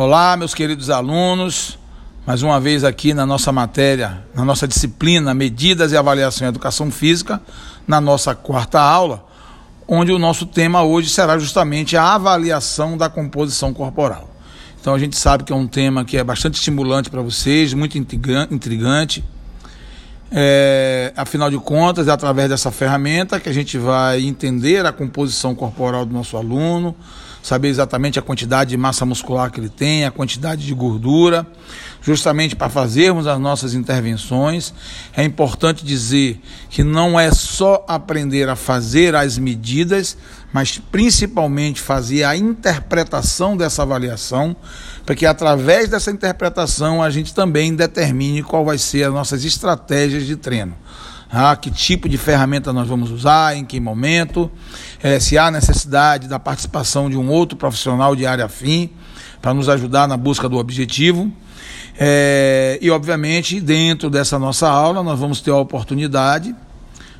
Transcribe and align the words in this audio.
Olá, 0.00 0.36
meus 0.36 0.54
queridos 0.54 0.90
alunos. 0.90 1.76
Mais 2.24 2.44
uma 2.44 2.60
vez 2.60 2.84
aqui 2.84 3.12
na 3.12 3.26
nossa 3.26 3.50
matéria, 3.50 4.24
na 4.32 4.44
nossa 4.44 4.68
disciplina 4.68 5.34
Medidas 5.34 5.90
e 5.90 5.96
Avaliação 5.96 6.46
em 6.46 6.50
Educação 6.50 6.88
Física, 6.88 7.42
na 7.84 8.00
nossa 8.00 8.32
quarta 8.32 8.80
aula, 8.80 9.26
onde 9.88 10.12
o 10.12 10.18
nosso 10.20 10.46
tema 10.46 10.84
hoje 10.84 11.08
será 11.08 11.36
justamente 11.36 11.96
a 11.96 12.14
avaliação 12.14 12.96
da 12.96 13.10
composição 13.10 13.74
corporal. 13.74 14.30
Então 14.80 14.94
a 14.94 15.00
gente 15.00 15.18
sabe 15.18 15.42
que 15.42 15.52
é 15.52 15.56
um 15.56 15.66
tema 15.66 16.04
que 16.04 16.16
é 16.16 16.22
bastante 16.22 16.54
estimulante 16.54 17.10
para 17.10 17.20
vocês, 17.20 17.74
muito 17.74 17.98
intrigante. 17.98 19.24
É, 20.30 21.12
afinal 21.16 21.50
de 21.50 21.58
contas, 21.58 22.06
é 22.06 22.10
através 22.10 22.50
dessa 22.50 22.70
ferramenta 22.70 23.40
que 23.40 23.48
a 23.48 23.52
gente 23.52 23.78
vai 23.78 24.20
entender 24.20 24.84
a 24.84 24.92
composição 24.92 25.54
corporal 25.54 26.04
do 26.04 26.12
nosso 26.12 26.36
aluno, 26.36 26.94
saber 27.42 27.68
exatamente 27.68 28.18
a 28.18 28.22
quantidade 28.22 28.70
de 28.70 28.76
massa 28.76 29.06
muscular 29.06 29.50
que 29.50 29.58
ele 29.58 29.70
tem, 29.70 30.04
a 30.04 30.10
quantidade 30.10 30.66
de 30.66 30.74
gordura, 30.74 31.46
justamente 32.02 32.54
para 32.54 32.68
fazermos 32.68 33.26
as 33.26 33.38
nossas 33.38 33.72
intervenções. 33.72 34.74
É 35.16 35.24
importante 35.24 35.82
dizer 35.82 36.40
que 36.68 36.84
não 36.84 37.18
é 37.18 37.30
só 37.30 37.84
aprender 37.88 38.50
a 38.50 38.56
fazer 38.56 39.14
as 39.14 39.38
medidas, 39.38 40.16
mas 40.52 40.78
principalmente 40.78 41.80
fazer 41.80 42.24
a 42.24 42.36
interpretação 42.36 43.56
dessa 43.56 43.82
avaliação, 43.82 44.56
para 45.04 45.14
que 45.14 45.26
através 45.26 45.88
dessa 45.88 46.10
interpretação 46.10 47.02
a 47.02 47.10
gente 47.10 47.34
também 47.34 47.74
determine 47.74 48.42
qual 48.42 48.64
vai 48.64 48.78
ser 48.78 49.04
as 49.04 49.12
nossas 49.12 49.44
estratégias 49.44 50.26
de 50.26 50.36
treino 50.36 50.74
ah, 51.30 51.54
que 51.56 51.70
tipo 51.70 52.08
de 52.08 52.16
ferramenta 52.16 52.72
nós 52.72 52.88
vamos 52.88 53.10
usar, 53.10 53.56
em 53.56 53.64
que 53.64 53.78
momento, 53.78 54.50
é, 55.02 55.20
se 55.20 55.36
há 55.36 55.50
necessidade 55.50 56.26
da 56.26 56.38
participação 56.38 57.10
de 57.10 57.16
um 57.16 57.28
outro 57.28 57.56
profissional 57.56 58.16
de 58.16 58.26
área 58.26 58.48
fim 58.48 58.90
para 59.40 59.52
nos 59.52 59.68
ajudar 59.68 60.08
na 60.08 60.16
busca 60.16 60.48
do 60.48 60.56
objetivo. 60.56 61.30
É, 61.98 62.78
e, 62.80 62.90
obviamente, 62.90 63.60
dentro 63.60 64.08
dessa 64.08 64.38
nossa 64.38 64.68
aula, 64.68 65.02
nós 65.02 65.18
vamos 65.18 65.40
ter 65.40 65.50
a 65.50 65.56
oportunidade, 65.56 66.54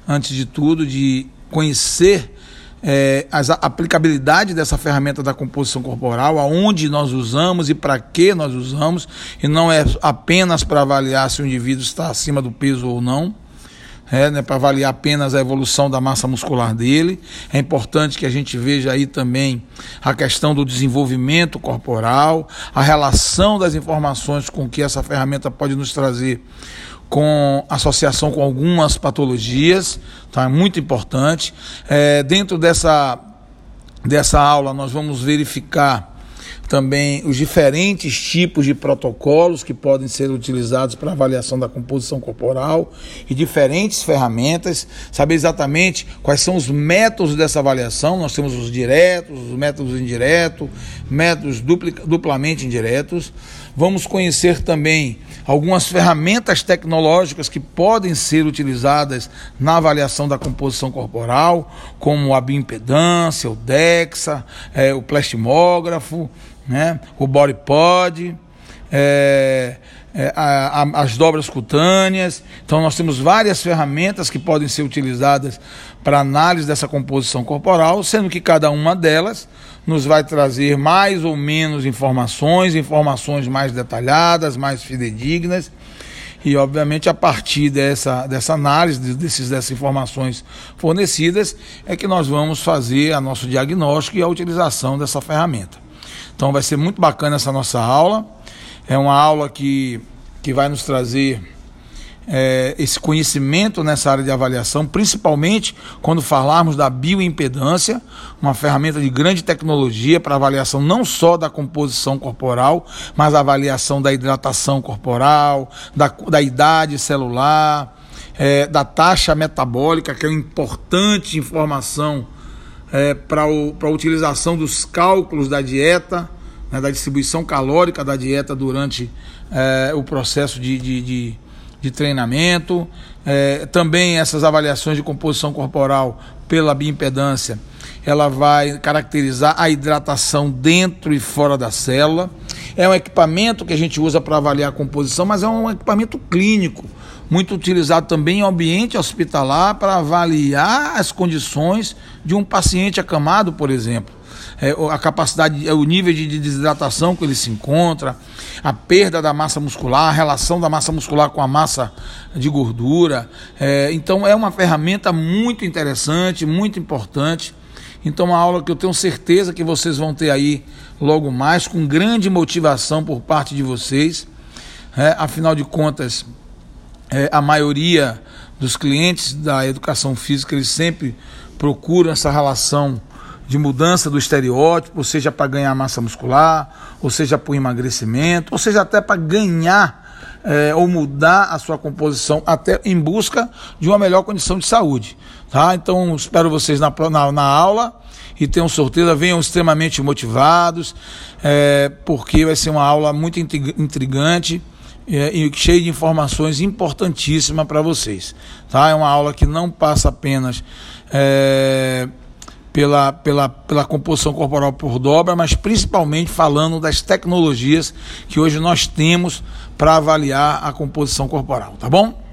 antes 0.06 0.34
de 0.34 0.46
tudo, 0.46 0.86
de 0.86 1.26
conhecer 1.50 2.34
é, 2.82 3.26
a 3.30 3.40
aplicabilidade 3.66 4.54
dessa 4.54 4.78
ferramenta 4.78 5.22
da 5.22 5.34
composição 5.34 5.82
corporal, 5.82 6.38
aonde 6.38 6.88
nós 6.88 7.12
usamos 7.12 7.68
e 7.68 7.74
para 7.74 7.98
que 7.98 8.34
nós 8.34 8.54
usamos, 8.54 9.08
e 9.42 9.48
não 9.48 9.70
é 9.70 9.84
apenas 10.02 10.64
para 10.64 10.82
avaliar 10.82 11.30
se 11.30 11.42
o 11.42 11.46
indivíduo 11.46 11.82
está 11.82 12.08
acima 12.08 12.40
do 12.40 12.50
peso 12.50 12.88
ou 12.88 13.00
não 13.00 13.34
é, 14.10 14.30
né, 14.30 14.42
para 14.42 14.56
avaliar 14.56 14.90
apenas 14.90 15.34
a 15.34 15.40
evolução 15.40 15.90
da 15.90 16.00
massa 16.00 16.26
muscular 16.26 16.74
dele. 16.74 17.20
É 17.52 17.58
importante 17.58 18.18
que 18.18 18.26
a 18.26 18.30
gente 18.30 18.56
veja 18.56 18.92
aí 18.92 19.06
também 19.06 19.62
a 20.02 20.14
questão 20.14 20.54
do 20.54 20.64
desenvolvimento 20.64 21.58
corporal, 21.58 22.48
a 22.74 22.82
relação 22.82 23.58
das 23.58 23.74
informações 23.74 24.48
com 24.48 24.68
que 24.68 24.82
essa 24.82 25.02
ferramenta 25.02 25.50
pode 25.50 25.74
nos 25.74 25.92
trazer 25.92 26.42
com 27.08 27.64
associação 27.68 28.30
com 28.30 28.42
algumas 28.42 28.98
patologias, 28.98 29.98
tá? 30.30 30.44
É 30.44 30.48
muito 30.48 30.78
importante. 30.78 31.54
É, 31.88 32.22
dentro 32.22 32.58
dessa, 32.58 33.18
dessa 34.04 34.38
aula, 34.40 34.74
nós 34.74 34.92
vamos 34.92 35.22
verificar 35.22 36.07
também 36.68 37.22
os 37.24 37.36
diferentes 37.36 38.20
tipos 38.20 38.64
de 38.66 38.74
protocolos 38.74 39.62
que 39.62 39.72
podem 39.72 40.08
ser 40.08 40.30
utilizados 40.30 40.94
para 40.94 41.12
avaliação 41.12 41.58
da 41.58 41.68
composição 41.68 42.20
corporal 42.20 42.92
e 43.28 43.34
diferentes 43.34 44.02
ferramentas, 44.02 44.86
saber 45.10 45.34
exatamente 45.34 46.06
quais 46.22 46.40
são 46.40 46.56
os 46.56 46.68
métodos 46.68 47.34
dessa 47.34 47.58
avaliação. 47.58 48.18
Nós 48.18 48.34
temos 48.34 48.54
os 48.54 48.70
diretos, 48.70 49.38
os 49.38 49.56
métodos 49.56 50.00
indiretos, 50.00 50.68
métodos 51.10 51.60
dupla, 51.60 51.90
duplamente 52.06 52.66
indiretos. 52.66 53.32
Vamos 53.76 54.06
conhecer 54.06 54.60
também 54.62 55.18
algumas 55.46 55.86
ferramentas 55.86 56.62
tecnológicas 56.62 57.48
que 57.48 57.60
podem 57.60 58.14
ser 58.14 58.44
utilizadas 58.44 59.30
na 59.58 59.76
avaliação 59.76 60.28
da 60.28 60.36
composição 60.36 60.90
corporal, 60.90 61.72
como 61.98 62.34
a 62.34 62.40
bioimpedância, 62.40 63.48
o 63.48 63.56
DEXA, 63.56 64.44
é, 64.74 64.92
o 64.92 65.00
plastimógrafo, 65.00 66.28
né? 66.68 67.00
o 67.18 67.26
body 67.26 67.54
pod, 67.54 68.36
é, 68.90 69.76
é, 70.14 70.32
a, 70.34 70.82
a, 70.82 71.02
as 71.02 71.16
dobras 71.16 71.48
cutâneas. 71.48 72.42
Então, 72.64 72.80
nós 72.80 72.96
temos 72.96 73.18
várias 73.18 73.62
ferramentas 73.62 74.28
que 74.28 74.38
podem 74.38 74.66
ser 74.66 74.82
utilizadas 74.82 75.60
para 76.02 76.20
análise 76.20 76.66
dessa 76.66 76.88
composição 76.88 77.44
corporal, 77.44 78.02
sendo 78.02 78.28
que 78.28 78.40
cada 78.40 78.70
uma 78.70 78.96
delas 78.96 79.48
nos 79.86 80.04
vai 80.04 80.24
trazer 80.24 80.76
mais 80.76 81.24
ou 81.24 81.36
menos 81.36 81.86
informações, 81.86 82.74
informações 82.74 83.46
mais 83.48 83.72
detalhadas, 83.72 84.56
mais 84.56 84.82
fidedignas. 84.82 85.70
E, 86.44 86.56
obviamente, 86.56 87.08
a 87.08 87.14
partir 87.14 87.68
dessa, 87.68 88.26
dessa 88.26 88.54
análise, 88.54 89.14
desses, 89.14 89.50
dessas 89.50 89.70
informações 89.70 90.44
fornecidas, 90.76 91.56
é 91.84 91.96
que 91.96 92.06
nós 92.06 92.28
vamos 92.28 92.60
fazer 92.60 93.12
a 93.12 93.20
nosso 93.20 93.46
diagnóstico 93.46 94.18
e 94.18 94.22
a 94.22 94.28
utilização 94.28 94.96
dessa 94.96 95.20
ferramenta. 95.20 95.87
Então 96.34 96.52
vai 96.52 96.62
ser 96.62 96.76
muito 96.76 97.00
bacana 97.00 97.36
essa 97.36 97.52
nossa 97.52 97.80
aula. 97.80 98.26
É 98.86 98.96
uma 98.96 99.14
aula 99.14 99.48
que, 99.48 100.00
que 100.42 100.52
vai 100.52 100.68
nos 100.68 100.82
trazer 100.82 101.42
é, 102.28 102.74
esse 102.78 103.00
conhecimento 103.00 103.82
nessa 103.82 104.10
área 104.10 104.22
de 104.22 104.30
avaliação, 104.30 104.86
principalmente 104.86 105.74
quando 106.02 106.20
falarmos 106.20 106.76
da 106.76 106.90
bioimpedância, 106.90 108.02
uma 108.40 108.52
ferramenta 108.52 109.00
de 109.00 109.08
grande 109.08 109.42
tecnologia 109.42 110.20
para 110.20 110.34
avaliação 110.34 110.80
não 110.80 111.04
só 111.04 111.36
da 111.38 111.48
composição 111.48 112.18
corporal, 112.18 112.86
mas 113.16 113.34
avaliação 113.34 114.02
da 114.02 114.12
hidratação 114.12 114.82
corporal, 114.82 115.70
da, 115.96 116.08
da 116.28 116.42
idade 116.42 116.98
celular, 116.98 117.96
é, 118.38 118.66
da 118.66 118.84
taxa 118.84 119.34
metabólica, 119.34 120.14
que 120.14 120.26
é 120.26 120.28
uma 120.28 120.38
importante 120.38 121.38
informação 121.38 122.26
é, 122.92 123.14
para 123.14 123.42
a 123.42 123.90
utilização 123.90 124.56
dos 124.56 124.84
cálculos 124.84 125.48
da 125.48 125.60
dieta, 125.60 126.28
né, 126.70 126.80
da 126.80 126.90
distribuição 126.90 127.44
calórica 127.44 128.04
da 128.04 128.16
dieta 128.16 128.54
durante 128.54 129.10
é, 129.50 129.92
o 129.94 130.02
processo 130.02 130.60
de, 130.60 130.78
de, 130.78 131.00
de, 131.00 131.34
de 131.80 131.90
treinamento. 131.90 132.86
É, 133.24 133.66
também 133.66 134.18
essas 134.18 134.44
avaliações 134.44 134.96
de 134.96 135.02
composição 135.02 135.52
corporal 135.52 136.20
pela 136.46 136.74
bioimpedância, 136.74 137.58
ela 138.04 138.28
vai 138.28 138.78
caracterizar 138.78 139.54
a 139.58 139.68
hidratação 139.68 140.50
dentro 140.50 141.12
e 141.12 141.20
fora 141.20 141.58
da 141.58 141.70
célula. 141.70 142.30
É 142.76 142.88
um 142.88 142.94
equipamento 142.94 143.64
que 143.64 143.72
a 143.72 143.76
gente 143.76 144.00
usa 144.00 144.20
para 144.20 144.36
avaliar 144.36 144.68
a 144.70 144.72
composição, 144.72 145.26
mas 145.26 145.42
é 145.42 145.48
um 145.48 145.70
equipamento 145.70 146.18
clínico 146.18 146.84
muito 147.30 147.54
utilizado 147.54 148.06
também 148.06 148.40
em 148.40 148.42
ambiente 148.42 148.96
hospitalar 148.96 149.74
para 149.74 149.96
avaliar 149.96 150.98
as 150.98 151.12
condições 151.12 151.94
de 152.24 152.34
um 152.34 152.42
paciente 152.42 153.00
acamado, 153.00 153.52
por 153.52 153.70
exemplo. 153.70 154.16
É, 154.60 154.74
a 154.90 154.98
capacidade, 154.98 155.68
é, 155.68 155.72
o 155.72 155.84
nível 155.84 156.12
de 156.12 156.38
desidratação 156.38 157.14
que 157.14 157.24
ele 157.24 157.34
se 157.34 157.50
encontra, 157.50 158.16
a 158.62 158.72
perda 158.72 159.22
da 159.22 159.32
massa 159.32 159.60
muscular, 159.60 160.08
a 160.08 160.12
relação 160.12 160.60
da 160.60 160.68
massa 160.68 160.90
muscular 160.90 161.30
com 161.30 161.40
a 161.40 161.46
massa 161.46 161.92
de 162.34 162.48
gordura. 162.48 163.28
É, 163.60 163.90
então 163.92 164.26
é 164.26 164.34
uma 164.34 164.50
ferramenta 164.50 165.12
muito 165.12 165.64
interessante, 165.64 166.44
muito 166.44 166.78
importante. 166.78 167.54
Então, 168.04 168.26
uma 168.26 168.38
aula 168.38 168.62
que 168.62 168.70
eu 168.70 168.76
tenho 168.76 168.94
certeza 168.94 169.52
que 169.52 169.64
vocês 169.64 169.98
vão 169.98 170.14
ter 170.14 170.30
aí 170.30 170.64
logo 171.00 171.30
mais, 171.30 171.66
com 171.66 171.86
grande 171.86 172.30
motivação 172.30 173.04
por 173.04 173.20
parte 173.20 173.54
de 173.54 173.62
vocês. 173.62 174.26
É, 174.96 175.14
afinal 175.18 175.54
de 175.54 175.64
contas, 175.64 176.24
é, 177.10 177.28
a 177.32 177.40
maioria 177.40 178.20
dos 178.58 178.76
clientes 178.76 179.32
da 179.32 179.66
educação 179.66 180.16
física 180.16 180.54
eles 180.54 180.68
sempre 180.68 181.16
procuram 181.56 182.10
essa 182.10 182.30
relação 182.30 183.00
de 183.46 183.56
mudança 183.56 184.10
do 184.10 184.18
estereótipo, 184.18 184.98
ou 184.98 185.04
seja, 185.04 185.32
para 185.32 185.46
ganhar 185.46 185.74
massa 185.74 186.00
muscular, 186.00 186.96
ou 187.00 187.08
seja, 187.08 187.38
para 187.38 187.52
o 187.52 187.54
emagrecimento, 187.54 188.52
ou 188.52 188.58
seja, 188.58 188.82
até 188.82 189.00
para 189.00 189.16
ganhar 189.16 190.07
é, 190.44 190.74
ou 190.74 190.86
mudar 190.88 191.44
a 191.44 191.58
sua 191.58 191.76
composição, 191.76 192.42
até 192.46 192.80
em 192.84 192.98
busca 192.98 193.48
de 193.78 193.88
uma 193.88 193.98
melhor 193.98 194.22
condição 194.22 194.58
de 194.58 194.66
saúde. 194.66 195.16
Tá? 195.50 195.74
Então, 195.74 196.14
espero 196.14 196.50
vocês 196.50 196.80
na, 196.80 196.92
na, 197.10 197.32
na 197.32 197.42
aula 197.42 197.94
e 198.38 198.46
tenham 198.46 198.68
certeza, 198.68 199.14
venham 199.14 199.40
extremamente 199.40 200.00
motivados, 200.00 200.94
é, 201.42 201.90
porque 202.04 202.44
vai 202.44 202.54
ser 202.54 202.70
uma 202.70 202.82
aula 202.84 203.12
muito 203.12 203.40
intrigante 203.40 204.62
é, 205.06 205.34
e 205.34 205.50
cheio 205.54 205.82
de 205.82 205.88
informações 205.88 206.60
importantíssimas 206.60 207.66
para 207.66 207.82
vocês. 207.82 208.34
Tá? 208.70 208.90
É 208.90 208.94
uma 208.94 209.08
aula 209.08 209.32
que 209.32 209.46
não 209.46 209.70
passa 209.70 210.10
apenas 210.10 210.62
é, 211.10 212.08
pela, 212.78 213.12
pela, 213.12 213.48
pela 213.48 213.84
composição 213.84 214.32
corporal 214.32 214.72
por 214.72 215.00
dobra, 215.00 215.34
mas 215.34 215.52
principalmente 215.52 216.30
falando 216.30 216.78
das 216.78 217.02
tecnologias 217.02 217.92
que 218.28 218.38
hoje 218.38 218.60
nós 218.60 218.86
temos 218.86 219.42
para 219.76 219.96
avaliar 219.96 220.60
a 220.62 220.72
composição 220.72 221.26
corporal. 221.26 221.74
Tá 221.76 221.90
bom? 221.90 222.27